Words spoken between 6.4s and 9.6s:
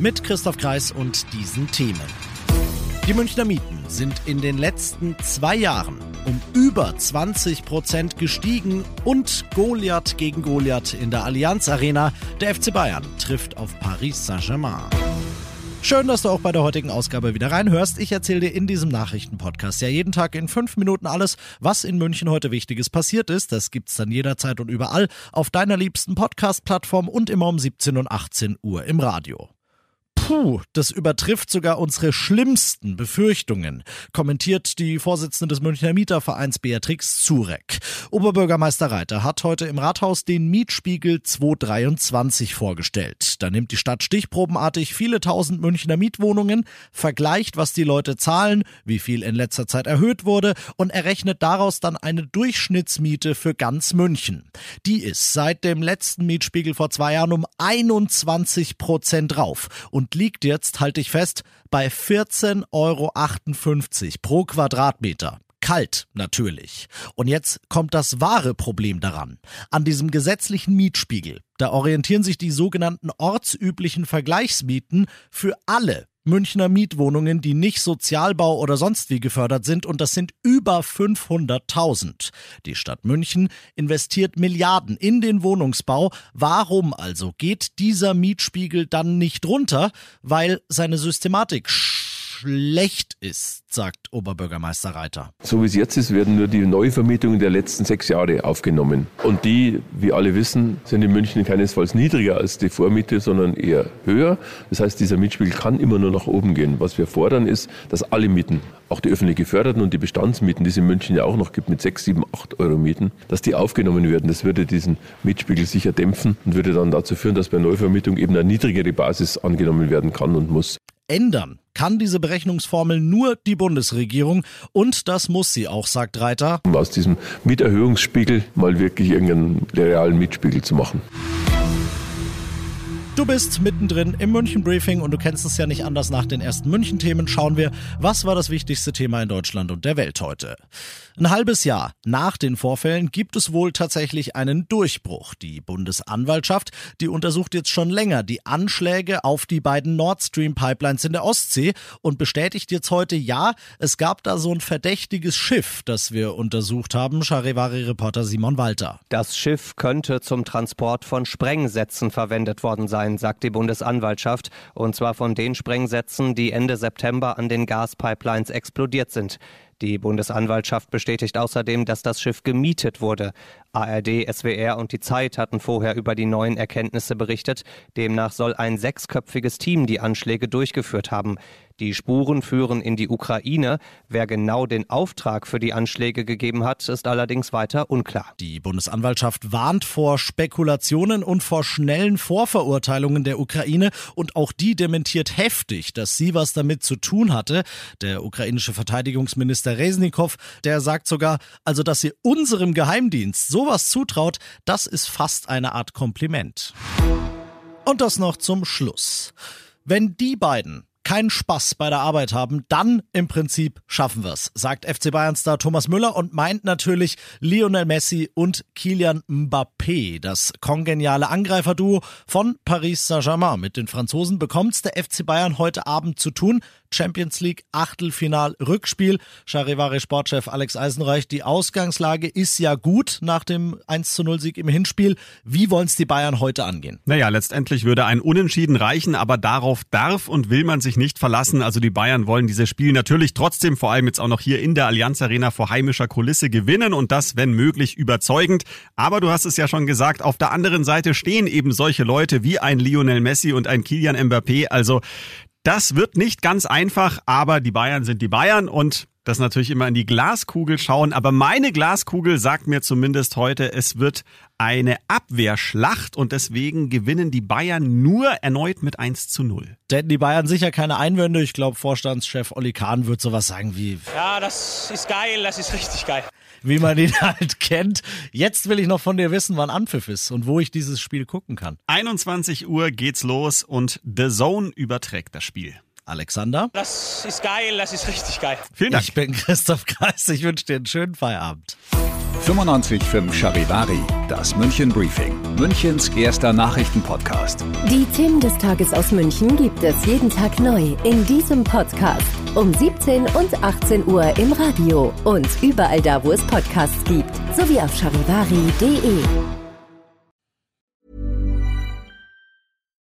über 20 Prozent gestiegen und